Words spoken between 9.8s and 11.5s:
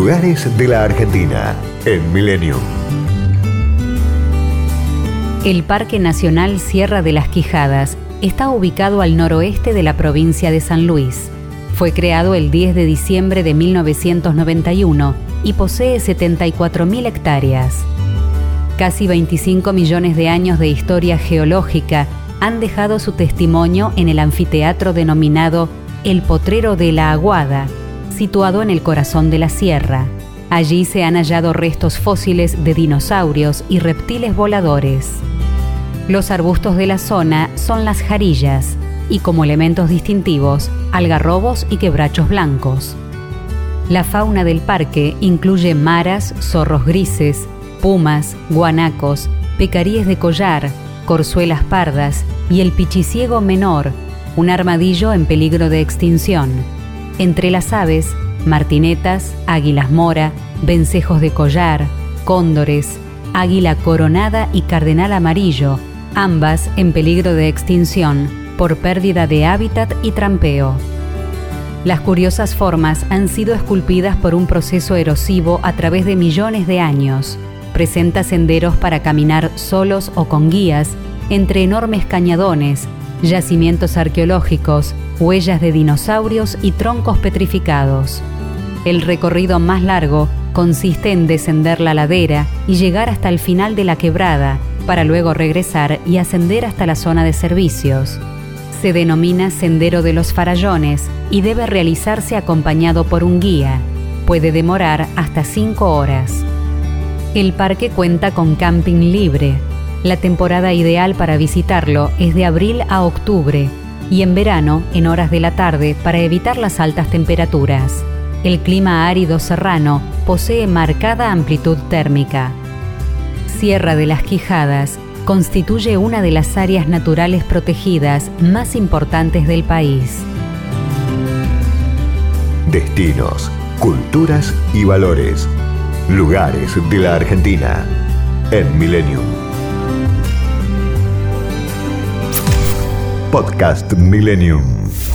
la provincia de San Luis.